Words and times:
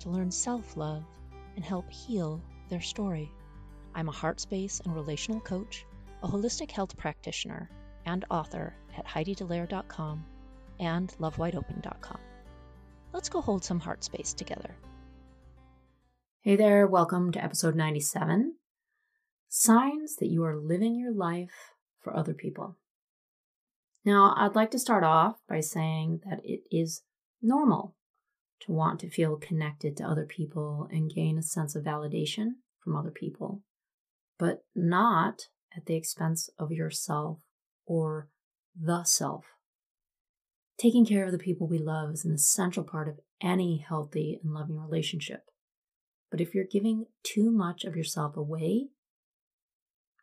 to 0.00 0.10
learn 0.10 0.30
self 0.30 0.76
love 0.76 1.04
and 1.56 1.64
help 1.64 1.90
heal 1.90 2.42
their 2.68 2.80
story. 2.80 3.30
I'm 3.94 4.08
a 4.08 4.12
heart 4.12 4.40
space 4.40 4.80
and 4.84 4.94
relational 4.94 5.40
coach, 5.40 5.84
a 6.22 6.28
holistic 6.28 6.70
health 6.70 6.96
practitioner, 6.96 7.68
and 8.06 8.24
author 8.30 8.74
at 8.96 9.06
HeidiDallaire.com 9.06 10.24
and 10.78 11.14
LoveWideOpen.com. 11.20 12.18
Let's 13.12 13.28
go 13.28 13.40
hold 13.40 13.64
some 13.64 13.80
heart 13.80 14.04
space 14.04 14.32
together. 14.32 14.74
Hey 16.42 16.56
there, 16.56 16.86
welcome 16.86 17.32
to 17.32 17.44
episode 17.44 17.74
97 17.74 18.54
Signs 19.48 20.16
that 20.16 20.28
you 20.28 20.44
are 20.44 20.56
living 20.56 20.94
your 20.94 21.12
life 21.12 21.74
for 22.00 22.16
other 22.16 22.32
people. 22.32 22.76
Now, 24.04 24.32
I'd 24.36 24.54
like 24.54 24.70
to 24.70 24.78
start 24.78 25.04
off 25.04 25.36
by 25.48 25.60
saying 25.60 26.20
that 26.24 26.40
it 26.44 26.62
is 26.70 27.02
normal 27.42 27.96
to 28.62 28.72
want 28.72 29.00
to 29.00 29.10
feel 29.10 29.36
connected 29.36 29.96
to 29.96 30.04
other 30.04 30.26
people 30.26 30.88
and 30.90 31.12
gain 31.12 31.38
a 31.38 31.42
sense 31.42 31.74
of 31.74 31.84
validation 31.84 32.54
from 32.82 32.96
other 32.96 33.10
people, 33.10 33.62
but 34.38 34.64
not 34.74 35.48
at 35.76 35.86
the 35.86 35.96
expense 35.96 36.50
of 36.58 36.70
yourself 36.70 37.40
or 37.86 38.28
the 38.78 39.04
self. 39.04 39.44
Taking 40.78 41.04
care 41.04 41.26
of 41.26 41.32
the 41.32 41.38
people 41.38 41.66
we 41.66 41.78
love 41.78 42.12
is 42.12 42.24
an 42.24 42.32
essential 42.32 42.84
part 42.84 43.08
of 43.08 43.20
any 43.42 43.84
healthy 43.86 44.38
and 44.42 44.52
loving 44.52 44.78
relationship. 44.78 45.44
But 46.30 46.40
if 46.40 46.54
you're 46.54 46.64
giving 46.64 47.06
too 47.22 47.50
much 47.50 47.84
of 47.84 47.96
yourself 47.96 48.36
away 48.36 48.88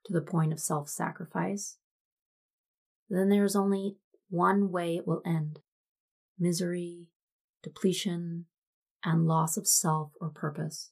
to 0.06 0.14
the 0.14 0.22
point 0.22 0.54
of 0.54 0.60
self 0.60 0.90
sacrifice, 0.90 1.78
then 3.10 3.30
there's 3.30 3.56
only 3.56 3.98
one 4.30 4.72
way 4.72 4.96
it 4.96 5.08
will 5.08 5.22
end 5.26 5.60
misery, 6.40 7.08
depletion, 7.64 8.46
and 9.04 9.26
loss 9.26 9.58
of 9.58 9.68
self 9.68 10.12
or 10.20 10.30
purpose. 10.30 10.92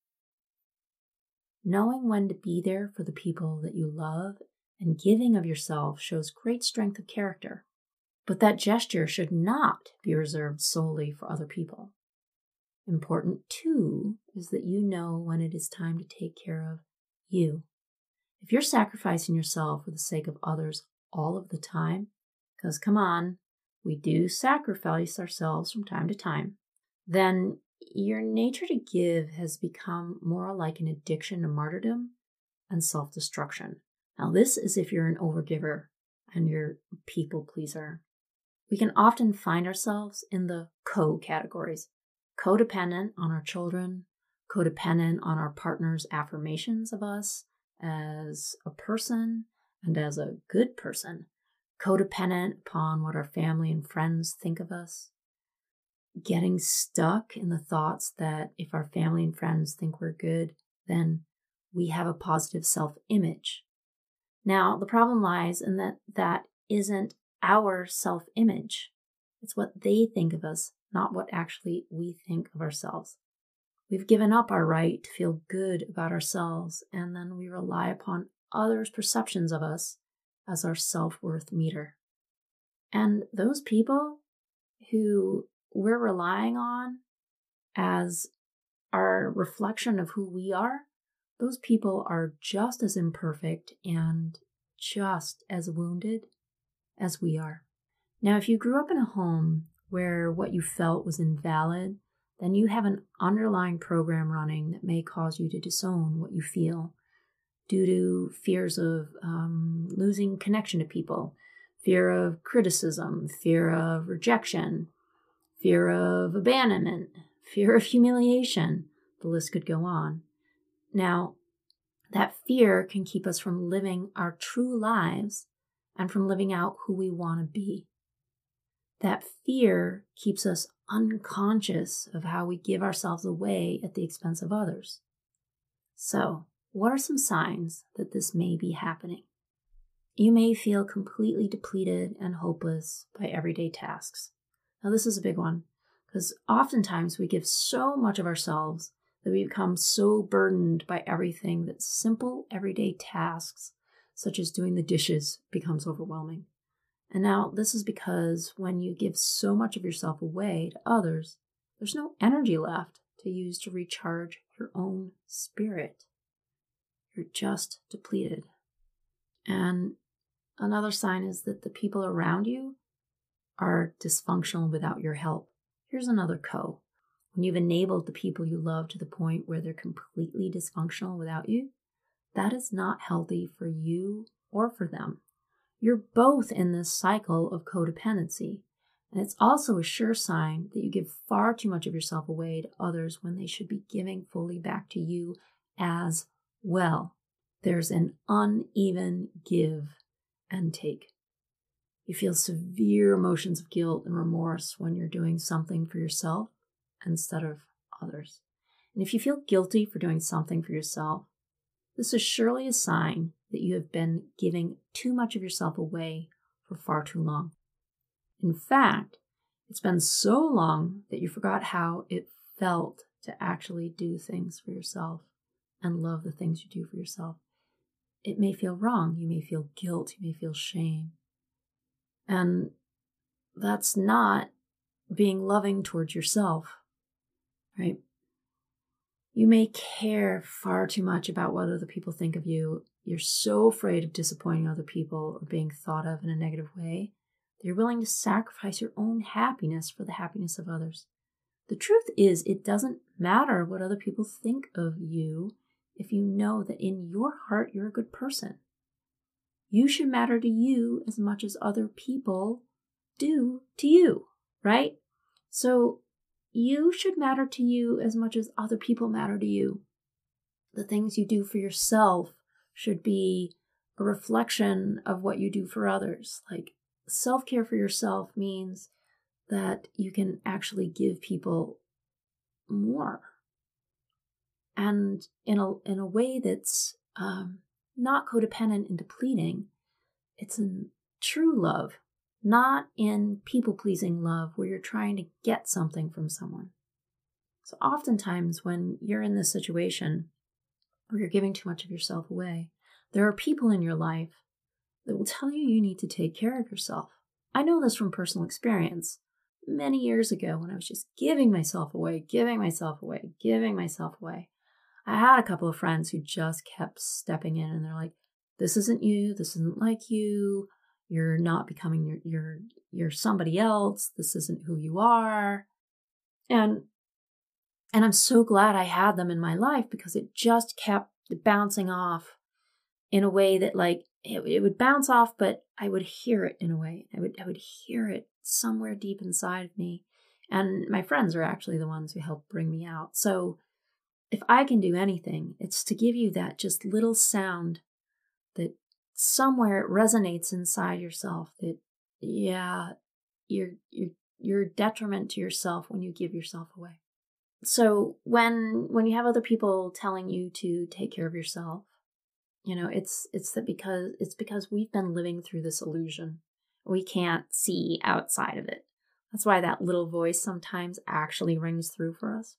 Knowing 1.63 2.07
when 2.07 2.27
to 2.27 2.33
be 2.33 2.61
there 2.63 2.91
for 2.95 3.03
the 3.03 3.11
people 3.11 3.59
that 3.61 3.75
you 3.75 3.89
love 3.93 4.35
and 4.79 4.99
giving 4.99 5.35
of 5.35 5.45
yourself 5.45 6.01
shows 6.01 6.31
great 6.31 6.63
strength 6.63 6.97
of 6.97 7.07
character. 7.07 7.65
But 8.25 8.39
that 8.39 8.57
gesture 8.57 9.07
should 9.07 9.31
not 9.31 9.89
be 10.03 10.15
reserved 10.15 10.61
solely 10.61 11.11
for 11.11 11.31
other 11.31 11.45
people. 11.45 11.91
Important 12.87 13.41
too 13.47 14.17
is 14.35 14.47
that 14.47 14.65
you 14.65 14.81
know 14.81 15.17
when 15.17 15.41
it 15.41 15.53
is 15.53 15.69
time 15.69 15.99
to 15.99 16.03
take 16.05 16.35
care 16.43 16.71
of 16.71 16.79
you. 17.29 17.63
If 18.41 18.51
you're 18.51 18.61
sacrificing 18.61 19.35
yourself 19.35 19.85
for 19.85 19.91
the 19.91 19.99
sake 19.99 20.27
of 20.27 20.37
others 20.41 20.85
all 21.13 21.37
of 21.37 21.49
the 21.49 21.59
time, 21.59 22.07
because 22.57 22.79
come 22.79 22.97
on, 22.97 23.37
we 23.83 23.95
do 23.95 24.27
sacrifice 24.27 25.19
ourselves 25.19 25.71
from 25.71 25.83
time 25.83 26.07
to 26.07 26.15
time, 26.15 26.55
then 27.07 27.59
your 27.93 28.21
nature 28.21 28.67
to 28.67 28.75
give 28.75 29.31
has 29.31 29.57
become 29.57 30.19
more 30.21 30.53
like 30.55 30.79
an 30.79 30.87
addiction 30.87 31.41
to 31.41 31.47
martyrdom 31.47 32.11
and 32.69 32.83
self 32.83 33.11
destruction. 33.11 33.81
Now, 34.17 34.31
this 34.31 34.57
is 34.57 34.77
if 34.77 34.91
you're 34.91 35.07
an 35.07 35.17
overgiver 35.17 35.85
and 36.33 36.47
you're 36.47 36.77
people 37.05 37.47
pleaser. 37.51 38.01
We 38.69 38.77
can 38.77 38.93
often 38.95 39.33
find 39.33 39.67
ourselves 39.67 40.23
in 40.31 40.47
the 40.47 40.69
co 40.85 41.17
categories 41.17 41.89
codependent 42.39 43.11
on 43.17 43.31
our 43.31 43.41
children, 43.41 44.05
codependent 44.49 45.19
on 45.21 45.37
our 45.37 45.49
partner's 45.49 46.05
affirmations 46.11 46.91
of 46.93 47.03
us 47.03 47.45
as 47.81 48.55
a 48.65 48.69
person 48.69 49.45
and 49.83 49.97
as 49.97 50.17
a 50.17 50.37
good 50.49 50.77
person, 50.77 51.25
codependent 51.83 52.53
upon 52.65 53.03
what 53.03 53.15
our 53.15 53.25
family 53.25 53.71
and 53.71 53.87
friends 53.87 54.35
think 54.39 54.59
of 54.59 54.71
us, 54.71 55.09
getting 56.23 56.59
stuck 56.59 57.35
in 57.35 57.49
the 57.49 57.57
thoughts 57.57 58.13
that 58.17 58.51
if 58.57 58.73
our 58.73 58.89
family 58.93 59.23
and 59.23 59.35
friends 59.35 59.73
think 59.73 59.99
we're 60.01 60.11
good, 60.11 60.53
then 60.87 61.21
we 61.73 61.87
have 61.87 62.07
a 62.07 62.13
positive 62.13 62.65
self 62.65 62.95
image. 63.09 63.63
Now, 64.43 64.77
the 64.77 64.85
problem 64.85 65.21
lies 65.21 65.61
in 65.61 65.77
that 65.77 65.97
that 66.15 66.43
isn't 66.69 67.13
our 67.43 67.85
self 67.85 68.23
image. 68.35 68.91
It's 69.41 69.55
what 69.55 69.81
they 69.81 70.07
think 70.13 70.33
of 70.33 70.43
us, 70.43 70.73
not 70.93 71.13
what 71.13 71.29
actually 71.31 71.85
we 71.89 72.17
think 72.27 72.49
of 72.53 72.61
ourselves. 72.61 73.17
We've 73.89 74.07
given 74.07 74.31
up 74.31 74.51
our 74.51 74.65
right 74.65 75.03
to 75.03 75.09
feel 75.09 75.41
good 75.49 75.85
about 75.89 76.11
ourselves, 76.11 76.83
and 76.93 77.15
then 77.15 77.37
we 77.37 77.47
rely 77.47 77.89
upon 77.89 78.29
others' 78.53 78.89
perceptions 78.89 79.51
of 79.51 79.61
us 79.61 79.97
as 80.47 80.65
our 80.65 80.75
self 80.75 81.17
worth 81.21 81.51
meter. 81.51 81.95
And 82.93 83.23
those 83.33 83.61
people 83.61 84.19
who 84.91 85.47
we're 85.73 85.97
relying 85.97 86.57
on 86.57 86.99
as 87.75 88.27
our 88.93 89.31
reflection 89.33 89.99
of 89.99 90.11
who 90.11 90.29
we 90.29 90.51
are, 90.51 90.81
those 91.39 91.57
people 91.57 92.05
are 92.09 92.33
just 92.41 92.83
as 92.83 92.97
imperfect 92.97 93.73
and 93.85 94.37
just 94.77 95.43
as 95.49 95.69
wounded 95.69 96.21
as 96.99 97.21
we 97.21 97.37
are. 97.37 97.63
Now, 98.21 98.37
if 98.37 98.47
you 98.47 98.57
grew 98.57 98.79
up 98.79 98.91
in 98.91 98.97
a 98.97 99.05
home 99.05 99.67
where 99.89 100.31
what 100.31 100.53
you 100.53 100.61
felt 100.61 101.05
was 101.05 101.19
invalid, 101.19 101.97
then 102.39 102.55
you 102.55 102.67
have 102.67 102.85
an 102.85 103.03
underlying 103.19 103.79
program 103.79 104.31
running 104.31 104.71
that 104.71 104.83
may 104.83 105.01
cause 105.01 105.39
you 105.39 105.49
to 105.49 105.59
disown 105.59 106.19
what 106.19 106.31
you 106.31 106.41
feel 106.41 106.93
due 107.67 107.85
to 107.85 108.31
fears 108.43 108.77
of 108.77 109.09
um, 109.23 109.87
losing 109.91 110.37
connection 110.37 110.79
to 110.79 110.85
people, 110.85 111.35
fear 111.83 112.09
of 112.09 112.43
criticism, 112.43 113.27
fear 113.41 113.71
of 113.71 114.07
rejection, 114.07 114.87
fear 115.61 115.89
of 115.89 116.35
abandonment, 116.35 117.09
fear 117.43 117.75
of 117.75 117.83
humiliation. 117.83 118.85
The 119.21 119.27
list 119.27 119.51
could 119.51 119.65
go 119.65 119.85
on. 119.85 120.21
Now, 120.93 121.35
that 122.11 122.35
fear 122.47 122.83
can 122.83 123.05
keep 123.05 123.25
us 123.25 123.39
from 123.39 123.69
living 123.69 124.09
our 124.15 124.35
true 124.39 124.79
lives 124.79 125.47
and 125.97 126.11
from 126.11 126.27
living 126.27 126.51
out 126.51 126.77
who 126.85 126.93
we 126.93 127.09
want 127.09 127.39
to 127.39 127.45
be. 127.45 127.87
That 129.01 129.23
fear 129.45 130.05
keeps 130.15 130.45
us 130.45 130.67
unconscious 130.89 132.07
of 132.13 132.25
how 132.25 132.45
we 132.45 132.57
give 132.57 132.83
ourselves 132.83 133.25
away 133.25 133.79
at 133.83 133.95
the 133.95 134.03
expense 134.03 134.41
of 134.41 134.51
others. 134.51 134.99
So, 135.95 136.45
what 136.71 136.91
are 136.91 136.97
some 136.97 137.17
signs 137.17 137.85
that 137.95 138.13
this 138.13 138.35
may 138.35 138.57
be 138.57 138.71
happening? 138.71 139.23
You 140.15 140.31
may 140.31 140.53
feel 140.53 140.83
completely 140.83 141.47
depleted 141.47 142.15
and 142.19 142.35
hopeless 142.35 143.05
by 143.17 143.27
everyday 143.27 143.69
tasks. 143.69 144.31
Now, 144.83 144.89
this 144.89 145.05
is 145.05 145.17
a 145.17 145.21
big 145.21 145.37
one 145.37 145.63
because 146.07 146.35
oftentimes 146.49 147.17
we 147.17 147.27
give 147.27 147.45
so 147.45 147.95
much 147.95 148.19
of 148.19 148.25
ourselves 148.25 148.91
that 149.23 149.31
we 149.31 149.43
become 149.43 149.77
so 149.77 150.21
burdened 150.21 150.85
by 150.87 151.03
everything 151.05 151.65
that 151.65 151.81
simple 151.81 152.47
everyday 152.51 152.93
tasks, 152.93 153.73
such 154.15 154.39
as 154.39 154.51
doing 154.51 154.75
the 154.75 154.83
dishes, 154.83 155.39
becomes 155.51 155.85
overwhelming. 155.85 156.45
And 157.13 157.23
now, 157.23 157.51
this 157.53 157.75
is 157.75 157.83
because 157.83 158.53
when 158.57 158.81
you 158.81 158.95
give 158.95 159.17
so 159.17 159.53
much 159.55 159.75
of 159.75 159.83
yourself 159.83 160.21
away 160.21 160.71
to 160.73 160.79
others, 160.85 161.37
there's 161.79 161.95
no 161.95 162.13
energy 162.21 162.57
left 162.57 162.99
to 163.19 163.29
use 163.29 163.59
to 163.59 163.71
recharge 163.71 164.39
your 164.57 164.71
own 164.73 165.11
spirit. 165.27 166.05
You're 167.13 167.25
just 167.33 167.79
depleted. 167.89 168.43
And 169.45 169.93
another 170.57 170.91
sign 170.91 171.23
is 171.23 171.41
that 171.41 171.63
the 171.63 171.69
people 171.69 172.05
around 172.05 172.47
you 172.47 172.75
are 173.61 173.93
dysfunctional 174.03 174.69
without 174.69 174.99
your 174.99 175.13
help. 175.13 175.47
Here's 175.87 176.07
another 176.07 176.37
co. 176.37 176.81
when 177.33 177.43
you've 177.43 177.55
enabled 177.55 178.07
the 178.07 178.11
people 178.11 178.45
you 178.45 178.59
love 178.59 178.89
to 178.89 178.97
the 178.97 179.05
point 179.05 179.47
where 179.47 179.61
they're 179.61 179.73
completely 179.73 180.51
dysfunctional 180.51 181.17
without 181.17 181.47
you, 181.47 181.69
that 182.35 182.51
is 182.51 182.73
not 182.73 183.01
healthy 183.07 183.51
for 183.57 183.67
you 183.67 184.25
or 184.51 184.69
for 184.69 184.87
them. 184.87 185.19
You're 185.79 186.03
both 186.13 186.51
in 186.51 186.71
this 186.71 186.91
cycle 186.91 187.51
of 187.53 187.63
codependency. 187.63 188.59
And 189.11 189.21
it's 189.21 189.35
also 189.39 189.77
a 189.77 189.83
sure 189.83 190.13
sign 190.13 190.69
that 190.73 190.83
you 190.83 190.89
give 190.89 191.11
far 191.27 191.53
too 191.53 191.69
much 191.69 191.85
of 191.85 191.93
yourself 191.93 192.29
away 192.29 192.61
to 192.61 192.69
others 192.79 193.19
when 193.21 193.35
they 193.35 193.47
should 193.47 193.67
be 193.67 193.83
giving 193.91 194.25
fully 194.31 194.57
back 194.57 194.89
to 194.91 194.99
you 194.99 195.35
as 195.77 196.27
well. 196.63 197.15
There's 197.63 197.91
an 197.91 198.13
uneven 198.29 199.29
give 199.45 199.89
and 200.49 200.73
take. 200.73 201.10
You 202.05 202.15
feel 202.15 202.33
severe 202.33 203.13
emotions 203.13 203.61
of 203.61 203.69
guilt 203.69 204.05
and 204.05 204.15
remorse 204.15 204.75
when 204.77 204.95
you're 204.95 205.07
doing 205.07 205.39
something 205.39 205.85
for 205.85 205.97
yourself 205.97 206.49
instead 207.05 207.43
of 207.43 207.59
others. 208.01 208.41
And 208.93 209.01
if 209.01 209.13
you 209.13 209.19
feel 209.19 209.43
guilty 209.47 209.85
for 209.85 209.99
doing 209.99 210.19
something 210.19 210.61
for 210.61 210.71
yourself, 210.71 211.23
this 211.95 212.13
is 212.13 212.21
surely 212.21 212.67
a 212.67 212.73
sign 212.73 213.33
that 213.51 213.61
you 213.61 213.75
have 213.75 213.91
been 213.91 214.23
giving 214.37 214.77
too 214.93 215.13
much 215.13 215.35
of 215.35 215.43
yourself 215.43 215.77
away 215.77 216.29
for 216.67 216.75
far 216.75 217.03
too 217.03 217.21
long. 217.21 217.51
In 218.41 218.53
fact, 218.53 219.17
it's 219.69 219.79
been 219.79 219.99
so 219.99 220.39
long 220.39 221.03
that 221.11 221.21
you 221.21 221.29
forgot 221.29 221.65
how 221.65 222.05
it 222.09 222.29
felt 222.57 223.03
to 223.23 223.41
actually 223.41 223.89
do 223.89 224.17
things 224.17 224.59
for 224.63 224.71
yourself 224.71 225.21
and 225.81 226.01
love 226.01 226.23
the 226.23 226.31
things 226.31 226.63
you 226.63 226.69
do 226.69 226.87
for 226.87 226.97
yourself. 226.97 227.37
It 228.23 228.39
may 228.39 228.53
feel 228.53 228.75
wrong. 228.75 229.15
You 229.17 229.27
may 229.27 229.41
feel 229.41 229.69
guilt. 229.75 230.13
You 230.17 230.27
may 230.27 230.33
feel 230.33 230.53
shame. 230.53 231.11
And 232.31 232.71
that's 233.57 233.97
not 233.97 234.51
being 235.13 235.41
loving 235.41 235.83
towards 235.83 236.15
yourself, 236.15 236.77
right? 237.77 237.97
You 239.33 239.47
may 239.47 239.67
care 239.67 240.41
far 240.45 240.87
too 240.87 241.03
much 241.03 241.27
about 241.27 241.53
what 241.53 241.67
other 241.67 241.85
people 241.85 242.13
think 242.13 242.37
of 242.37 242.47
you. 242.47 242.85
You're 243.03 243.19
so 243.19 243.67
afraid 243.67 244.05
of 244.05 244.13
disappointing 244.13 244.65
other 244.65 244.81
people 244.81 245.39
or 245.41 245.45
being 245.45 245.71
thought 245.71 246.07
of 246.07 246.23
in 246.23 246.29
a 246.29 246.35
negative 246.37 246.69
way 246.77 247.11
that 247.59 247.67
you're 247.67 247.75
willing 247.75 247.99
to 247.99 248.05
sacrifice 248.05 248.79
your 248.79 248.93
own 248.95 249.19
happiness 249.19 249.89
for 249.89 250.05
the 250.05 250.13
happiness 250.13 250.57
of 250.57 250.69
others. 250.69 251.07
The 251.67 251.75
truth 251.75 252.05
is, 252.17 252.43
it 252.43 252.63
doesn't 252.63 252.99
matter 253.19 253.65
what 253.65 253.81
other 253.81 253.97
people 253.97 254.23
think 254.23 254.69
of 254.73 254.95
you 254.97 255.55
if 255.97 256.13
you 256.13 256.23
know 256.23 256.63
that 256.63 256.79
in 256.79 257.09
your 257.09 257.33
heart 257.49 257.71
you're 257.73 257.89
a 257.89 257.91
good 257.91 258.13
person. 258.13 258.59
You 259.71 259.87
should 259.87 260.09
matter 260.09 260.39
to 260.39 260.47
you 260.47 261.01
as 261.07 261.17
much 261.17 261.43
as 261.43 261.57
other 261.61 261.87
people 261.87 262.61
do 263.17 263.61
to 263.77 263.87
you, 263.87 264.27
right? 264.63 264.97
So 265.49 266.01
you 266.51 266.91
should 266.91 267.17
matter 267.17 267.47
to 267.47 267.63
you 267.63 267.99
as 267.99 268.15
much 268.15 268.35
as 268.35 268.51
other 268.57 268.77
people 268.77 269.07
matter 269.07 269.39
to 269.39 269.45
you. 269.45 269.81
The 270.73 270.83
things 270.83 271.17
you 271.17 271.25
do 271.25 271.43
for 271.43 271.57
yourself 271.57 272.33
should 272.73 273.01
be 273.01 273.55
a 273.97 274.03
reflection 274.03 275.01
of 275.05 275.23
what 275.23 275.39
you 275.39 275.49
do 275.49 275.65
for 275.65 275.87
others. 275.87 276.41
Like 276.51 276.71
self 277.07 277.45
care 277.45 277.65
for 277.65 277.75
yourself 277.75 278.31
means 278.35 278.89
that 279.49 279.87
you 279.95 280.11
can 280.11 280.41
actually 280.45 280.87
give 280.87 281.21
people 281.21 281.77
more 282.69 283.21
and 284.77 285.27
in 285.45 285.59
a 285.59 285.73
in 285.85 285.99
a 285.99 286.05
way 286.05 286.39
that's 286.43 286.95
um, 287.15 287.59
not 288.01 288.27
codependent 288.27 288.89
and 288.89 288.97
depleting. 288.97 289.65
It's 290.37 290.57
in 290.57 290.87
true 291.21 291.61
love, 291.61 291.93
not 292.43 292.87
in 292.97 293.41
people 293.45 293.73
pleasing 293.73 294.23
love 294.23 294.53
where 294.55 294.67
you're 294.67 294.79
trying 294.79 295.17
to 295.17 295.27
get 295.43 295.69
something 295.69 296.09
from 296.09 296.27
someone. 296.27 296.71
So 297.63 297.77
oftentimes 297.77 298.65
when 298.65 298.97
you're 299.01 299.21
in 299.21 299.35
this 299.35 299.51
situation 299.51 300.29
where 301.09 301.21
you're 301.21 301.29
giving 301.29 301.53
too 301.53 301.69
much 301.69 301.85
of 301.85 301.91
yourself 301.91 302.29
away, 302.31 302.69
there 303.13 303.27
are 303.27 303.33
people 303.33 303.69
in 303.69 303.81
your 303.81 303.95
life 303.95 304.29
that 305.05 305.17
will 305.17 305.25
tell 305.25 305.51
you 305.51 305.61
you 305.61 305.81
need 305.81 305.99
to 305.99 306.07
take 306.07 306.35
care 306.35 306.59
of 306.59 306.71
yourself. 306.71 307.09
I 307.53 307.63
know 307.63 307.81
this 307.81 307.95
from 307.95 308.11
personal 308.11 308.45
experience. 308.45 309.19
Many 309.67 309.99
years 309.99 310.31
ago, 310.31 310.57
when 310.57 310.71
I 310.71 310.75
was 310.75 310.87
just 310.87 311.07
giving 311.17 311.51
myself 311.51 311.93
away, 311.93 312.25
giving 312.27 312.57
myself 312.57 313.01
away, 313.01 313.29
giving 313.39 313.75
myself 313.75 314.15
away, 314.19 314.49
I 315.05 315.17
had 315.17 315.39
a 315.39 315.43
couple 315.43 315.67
of 315.67 315.75
friends 315.75 316.09
who 316.09 316.21
just 316.21 316.63
kept 316.77 316.99
stepping 316.99 317.57
in 317.57 317.69
and 317.69 317.85
they're 317.85 317.95
like, 317.95 318.13
this 318.59 318.77
isn't 318.77 319.03
you, 319.03 319.33
this 319.33 319.55
isn't 319.55 319.79
like 319.79 320.09
you, 320.09 320.67
you're 321.09 321.37
not 321.37 321.67
becoming 321.67 322.05
your 322.05 322.17
you're 322.23 322.57
you're 322.91 323.11
somebody 323.11 323.57
else, 323.57 324.11
this 324.15 324.35
isn't 324.35 324.63
who 324.65 324.77
you 324.77 324.99
are. 324.99 325.67
And 326.49 326.83
and 327.93 328.05
I'm 328.05 328.13
so 328.13 328.43
glad 328.43 328.75
I 328.75 328.83
had 328.83 329.17
them 329.17 329.29
in 329.29 329.39
my 329.39 329.55
life 329.55 329.85
because 329.89 330.15
it 330.15 330.33
just 330.33 330.79
kept 330.81 331.09
bouncing 331.43 331.89
off 331.89 332.37
in 333.11 333.23
a 333.23 333.29
way 333.29 333.57
that 333.57 333.75
like 333.75 334.03
it, 334.23 334.43
it 334.45 334.61
would 334.61 334.77
bounce 334.77 335.09
off, 335.09 335.37
but 335.37 335.65
I 335.77 335.89
would 335.89 336.03
hear 336.03 336.45
it 336.45 336.55
in 336.59 336.71
a 336.71 336.77
way. 336.77 337.07
I 337.15 337.19
would 337.19 337.35
I 337.41 337.45
would 337.45 337.57
hear 337.57 338.09
it 338.09 338.29
somewhere 338.41 338.95
deep 338.95 339.21
inside 339.21 339.65
of 339.65 339.77
me. 339.77 340.03
And 340.49 340.87
my 340.89 341.01
friends 341.01 341.35
are 341.35 341.43
actually 341.43 341.77
the 341.77 341.87
ones 341.87 342.13
who 342.13 342.21
helped 342.21 342.49
bring 342.49 342.69
me 342.69 342.85
out. 342.85 343.17
So 343.17 343.57
if 344.31 344.41
I 344.47 344.63
can 344.63 344.79
do 344.79 344.95
anything, 344.95 345.55
it's 345.59 345.83
to 345.83 345.95
give 345.95 346.15
you 346.15 346.31
that 346.31 346.57
just 346.57 346.85
little 346.85 347.13
sound 347.13 347.81
that 348.55 348.73
somewhere 349.13 349.81
it 349.81 349.91
resonates 349.91 350.53
inside 350.53 351.01
yourself 351.01 351.51
that, 351.59 351.77
yeah, 352.21 352.91
you're, 353.49 353.71
you're, 353.91 354.11
you're 354.39 354.65
detriment 354.65 355.29
to 355.31 355.41
yourself 355.41 355.89
when 355.89 356.01
you 356.01 356.13
give 356.13 356.33
yourself 356.33 356.69
away. 356.77 357.01
So 357.63 358.15
when, 358.23 358.87
when 358.89 359.05
you 359.05 359.15
have 359.17 359.25
other 359.25 359.41
people 359.41 359.91
telling 359.91 360.29
you 360.29 360.49
to 360.49 360.87
take 360.87 361.11
care 361.11 361.27
of 361.27 361.35
yourself, 361.35 361.83
you 362.63 362.75
know, 362.75 362.87
it's, 362.87 363.27
it's 363.33 363.51
that 363.51 363.65
because, 363.65 364.13
it's 364.19 364.35
because 364.35 364.71
we've 364.71 364.91
been 364.91 365.13
living 365.13 365.41
through 365.41 365.63
this 365.63 365.81
illusion. 365.81 366.39
We 366.85 367.03
can't 367.03 367.45
see 367.51 367.99
outside 368.03 368.57
of 368.57 368.67
it. 368.67 368.85
That's 369.31 369.45
why 369.45 369.61
that 369.61 369.81
little 369.81 370.07
voice 370.07 370.41
sometimes 370.41 370.99
actually 371.07 371.57
rings 371.57 371.89
through 371.89 372.13
for 372.13 372.35
us. 372.35 372.55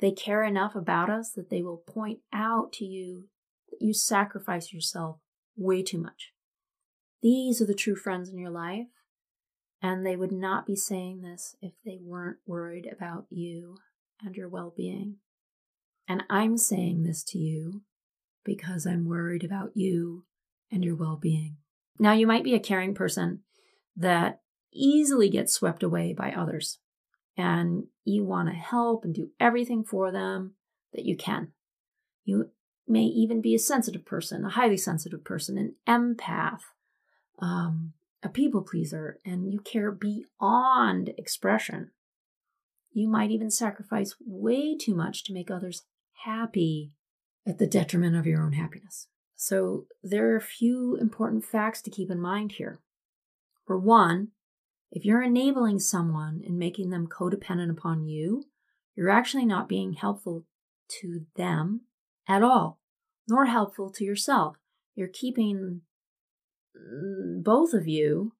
They 0.00 0.12
care 0.12 0.44
enough 0.44 0.74
about 0.74 1.08
us 1.08 1.30
that 1.32 1.48
they 1.50 1.62
will 1.62 1.78
point 1.78 2.20
out 2.32 2.72
to 2.74 2.84
you 2.84 3.28
that 3.70 3.84
you 3.84 3.94
sacrifice 3.94 4.72
yourself 4.72 5.18
way 5.56 5.82
too 5.82 5.98
much. 5.98 6.32
These 7.22 7.62
are 7.62 7.66
the 7.66 7.74
true 7.74 7.96
friends 7.96 8.28
in 8.28 8.38
your 8.38 8.50
life, 8.50 8.88
and 9.82 10.04
they 10.04 10.16
would 10.16 10.32
not 10.32 10.66
be 10.66 10.76
saying 10.76 11.22
this 11.22 11.56
if 11.62 11.72
they 11.84 11.98
weren't 12.00 12.38
worried 12.46 12.88
about 12.90 13.26
you 13.30 13.78
and 14.22 14.36
your 14.36 14.48
well 14.48 14.72
being. 14.76 15.16
And 16.08 16.24
I'm 16.30 16.56
saying 16.56 17.02
this 17.02 17.24
to 17.24 17.38
you 17.38 17.82
because 18.44 18.86
I'm 18.86 19.08
worried 19.08 19.44
about 19.44 19.72
you 19.74 20.24
and 20.70 20.84
your 20.84 20.94
well 20.94 21.16
being. 21.16 21.56
Now, 21.98 22.12
you 22.12 22.26
might 22.26 22.44
be 22.44 22.54
a 22.54 22.60
caring 22.60 22.94
person 22.94 23.40
that 23.96 24.40
easily 24.72 25.30
gets 25.30 25.54
swept 25.54 25.82
away 25.82 26.12
by 26.12 26.32
others 26.32 26.78
and 27.36 27.84
you 28.04 28.24
want 28.24 28.48
to 28.48 28.54
help 28.54 29.04
and 29.04 29.14
do 29.14 29.30
everything 29.38 29.84
for 29.84 30.10
them 30.10 30.54
that 30.92 31.04
you 31.04 31.16
can. 31.16 31.52
You 32.24 32.50
may 32.88 33.04
even 33.04 33.40
be 33.40 33.54
a 33.54 33.58
sensitive 33.58 34.04
person, 34.04 34.44
a 34.44 34.50
highly 34.50 34.76
sensitive 34.76 35.24
person, 35.24 35.58
an 35.58 35.74
empath, 35.86 36.60
um, 37.40 37.92
a 38.22 38.28
people 38.28 38.62
pleaser, 38.62 39.18
and 39.24 39.52
you 39.52 39.60
care 39.60 39.92
beyond 39.92 41.12
expression. 41.18 41.90
You 42.92 43.08
might 43.08 43.30
even 43.30 43.50
sacrifice 43.50 44.14
way 44.24 44.76
too 44.76 44.94
much 44.94 45.24
to 45.24 45.32
make 45.32 45.50
others 45.50 45.82
happy 46.24 46.92
at 47.46 47.58
the 47.58 47.66
detriment 47.66 48.16
of 48.16 48.26
your 48.26 48.42
own 48.42 48.52
happiness. 48.52 49.08
So, 49.36 49.84
there 50.02 50.32
are 50.32 50.36
a 50.36 50.40
few 50.40 50.96
important 50.96 51.44
facts 51.44 51.82
to 51.82 51.90
keep 51.90 52.10
in 52.10 52.18
mind 52.18 52.52
here. 52.52 52.80
For 53.66 53.76
one, 53.78 54.28
if 54.90 55.04
you're 55.04 55.22
enabling 55.22 55.80
someone 55.80 56.42
and 56.46 56.58
making 56.58 56.90
them 56.90 57.08
codependent 57.08 57.70
upon 57.70 58.06
you, 58.06 58.44
you're 58.94 59.10
actually 59.10 59.44
not 59.44 59.68
being 59.68 59.94
helpful 59.94 60.44
to 61.00 61.26
them 61.36 61.82
at 62.28 62.42
all, 62.42 62.78
nor 63.28 63.46
helpful 63.46 63.90
to 63.90 64.04
yourself. 64.04 64.56
You're 64.94 65.08
keeping 65.08 65.82
mm, 66.76 67.42
both 67.42 67.74
of 67.74 67.86
you 67.86 68.32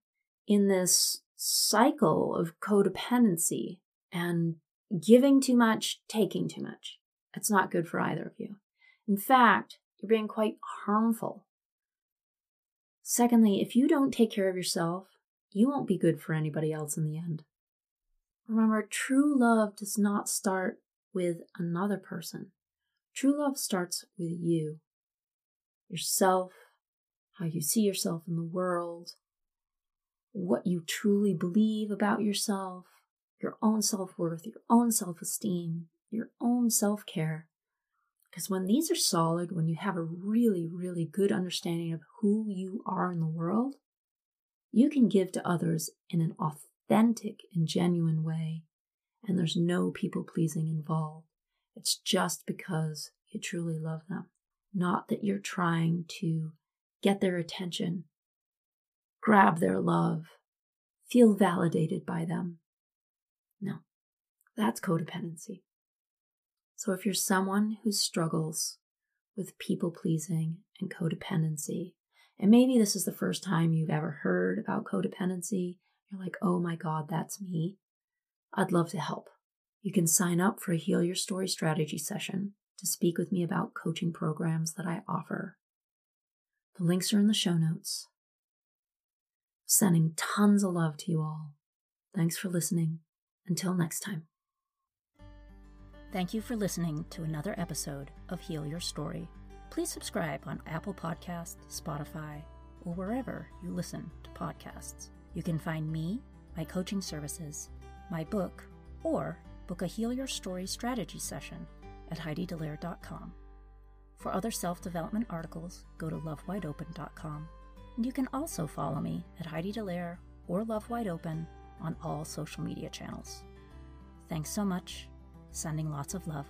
in 0.46 0.68
this 0.68 1.22
cycle 1.36 2.34
of 2.34 2.58
codependency 2.60 3.80
and 4.12 4.56
giving 5.04 5.40
too 5.40 5.56
much, 5.56 6.00
taking 6.08 6.48
too 6.48 6.62
much. 6.62 6.98
It's 7.34 7.50
not 7.50 7.70
good 7.70 7.86
for 7.86 8.00
either 8.00 8.22
of 8.22 8.32
you. 8.38 8.56
In 9.06 9.16
fact, 9.16 9.78
you're 10.00 10.08
being 10.08 10.28
quite 10.28 10.56
harmful. 10.86 11.44
Secondly, 13.02 13.60
if 13.60 13.76
you 13.76 13.86
don't 13.86 14.12
take 14.12 14.30
care 14.30 14.48
of 14.48 14.56
yourself, 14.56 15.06
you 15.56 15.70
won't 15.70 15.88
be 15.88 15.96
good 15.96 16.20
for 16.20 16.34
anybody 16.34 16.70
else 16.70 16.98
in 16.98 17.04
the 17.10 17.16
end. 17.16 17.42
Remember, 18.46 18.82
true 18.82 19.34
love 19.34 19.74
does 19.74 19.96
not 19.96 20.28
start 20.28 20.80
with 21.14 21.38
another 21.58 21.96
person. 21.96 22.52
True 23.14 23.38
love 23.38 23.56
starts 23.56 24.04
with 24.18 24.36
you, 24.38 24.80
yourself, 25.88 26.52
how 27.38 27.46
you 27.46 27.62
see 27.62 27.80
yourself 27.80 28.24
in 28.28 28.36
the 28.36 28.42
world, 28.42 29.12
what 30.32 30.66
you 30.66 30.84
truly 30.86 31.32
believe 31.32 31.90
about 31.90 32.20
yourself, 32.20 32.84
your 33.40 33.56
own 33.62 33.80
self 33.80 34.18
worth, 34.18 34.44
your 34.44 34.60
own 34.68 34.92
self 34.92 35.22
esteem, 35.22 35.86
your 36.10 36.28
own 36.38 36.68
self 36.68 37.06
care. 37.06 37.46
Because 38.30 38.50
when 38.50 38.66
these 38.66 38.90
are 38.90 38.94
solid, 38.94 39.52
when 39.52 39.68
you 39.68 39.76
have 39.76 39.96
a 39.96 40.02
really, 40.02 40.68
really 40.70 41.06
good 41.06 41.32
understanding 41.32 41.94
of 41.94 42.02
who 42.20 42.44
you 42.46 42.82
are 42.84 43.10
in 43.10 43.20
the 43.20 43.26
world, 43.26 43.76
you 44.72 44.90
can 44.90 45.08
give 45.08 45.32
to 45.32 45.48
others 45.48 45.90
in 46.10 46.20
an 46.20 46.34
authentic 46.38 47.40
and 47.54 47.66
genuine 47.66 48.22
way. 48.22 48.62
And 49.26 49.38
there's 49.38 49.56
no 49.56 49.90
people 49.90 50.22
pleasing 50.22 50.68
involved. 50.68 51.26
It's 51.74 51.96
just 51.96 52.46
because 52.46 53.10
you 53.28 53.40
truly 53.40 53.78
love 53.78 54.02
them, 54.08 54.26
not 54.74 55.08
that 55.08 55.24
you're 55.24 55.38
trying 55.38 56.04
to 56.20 56.52
get 57.02 57.20
their 57.20 57.36
attention, 57.36 58.04
grab 59.20 59.58
their 59.58 59.80
love, 59.80 60.24
feel 61.10 61.34
validated 61.34 62.06
by 62.06 62.24
them. 62.24 62.58
No, 63.60 63.76
that's 64.56 64.80
codependency. 64.80 65.62
So 66.76 66.92
if 66.92 67.04
you're 67.04 67.14
someone 67.14 67.78
who 67.82 67.92
struggles 67.92 68.78
with 69.36 69.58
people 69.58 69.90
pleasing 69.90 70.58
and 70.80 70.90
codependency, 70.90 71.94
and 72.38 72.50
maybe 72.50 72.78
this 72.78 72.94
is 72.94 73.04
the 73.04 73.12
first 73.12 73.42
time 73.42 73.72
you've 73.72 73.90
ever 73.90 74.20
heard 74.22 74.58
about 74.58 74.84
codependency, 74.84 75.76
you're 76.10 76.20
like, 76.20 76.36
oh 76.42 76.58
my 76.58 76.76
God, 76.76 77.08
that's 77.08 77.40
me. 77.40 77.76
I'd 78.54 78.72
love 78.72 78.90
to 78.90 78.98
help. 78.98 79.28
You 79.82 79.92
can 79.92 80.06
sign 80.06 80.40
up 80.40 80.60
for 80.60 80.72
a 80.72 80.78
Heal 80.78 81.02
Your 81.02 81.14
Story 81.14 81.48
strategy 81.48 81.98
session 81.98 82.54
to 82.78 82.86
speak 82.86 83.18
with 83.18 83.32
me 83.32 83.42
about 83.42 83.74
coaching 83.74 84.12
programs 84.12 84.74
that 84.74 84.86
I 84.86 85.02
offer. 85.08 85.56
The 86.76 86.84
links 86.84 87.12
are 87.12 87.18
in 87.18 87.26
the 87.26 87.34
show 87.34 87.54
notes. 87.54 88.08
Sending 89.64 90.12
tons 90.16 90.62
of 90.62 90.74
love 90.74 90.96
to 90.98 91.10
you 91.10 91.22
all. 91.22 91.54
Thanks 92.14 92.36
for 92.36 92.48
listening. 92.48 93.00
Until 93.46 93.74
next 93.74 94.00
time. 94.00 94.24
Thank 96.12 96.34
you 96.34 96.40
for 96.40 96.56
listening 96.56 97.04
to 97.10 97.22
another 97.22 97.54
episode 97.58 98.10
of 98.28 98.40
Heal 98.40 98.66
Your 98.66 98.80
Story. 98.80 99.28
Please 99.76 99.90
subscribe 99.90 100.40
on 100.46 100.62
Apple 100.66 100.94
Podcasts, 100.94 101.58
Spotify, 101.68 102.40
or 102.86 102.94
wherever 102.94 103.46
you 103.62 103.68
listen 103.68 104.10
to 104.22 104.30
podcasts. 104.30 105.10
You 105.34 105.42
can 105.42 105.58
find 105.58 105.92
me, 105.92 106.22
my 106.56 106.64
coaching 106.64 107.02
services, 107.02 107.68
my 108.10 108.24
book, 108.24 108.64
or 109.02 109.36
book 109.66 109.82
a 109.82 109.86
Heal 109.86 110.14
Your 110.14 110.28
Story 110.28 110.66
strategy 110.66 111.18
session 111.18 111.66
at 112.10 112.18
HeidiDallaire.com. 112.18 113.34
For 114.16 114.32
other 114.32 114.50
self 114.50 114.80
development 114.80 115.26
articles, 115.28 115.84
go 115.98 116.08
to 116.08 116.16
lovewideopen.com. 116.16 117.46
And 117.98 118.06
you 118.06 118.12
can 118.12 118.30
also 118.32 118.66
follow 118.66 118.98
me 118.98 119.26
at 119.38 119.44
Heidi 119.44 119.74
Dallaire 119.74 120.16
or 120.48 120.64
Love 120.64 120.88
Wide 120.88 121.06
Open 121.06 121.46
on 121.82 121.96
all 122.02 122.24
social 122.24 122.62
media 122.62 122.88
channels. 122.88 123.42
Thanks 124.30 124.48
so 124.48 124.64
much. 124.64 125.10
Sending 125.50 125.90
lots 125.90 126.14
of 126.14 126.26
love. 126.26 126.46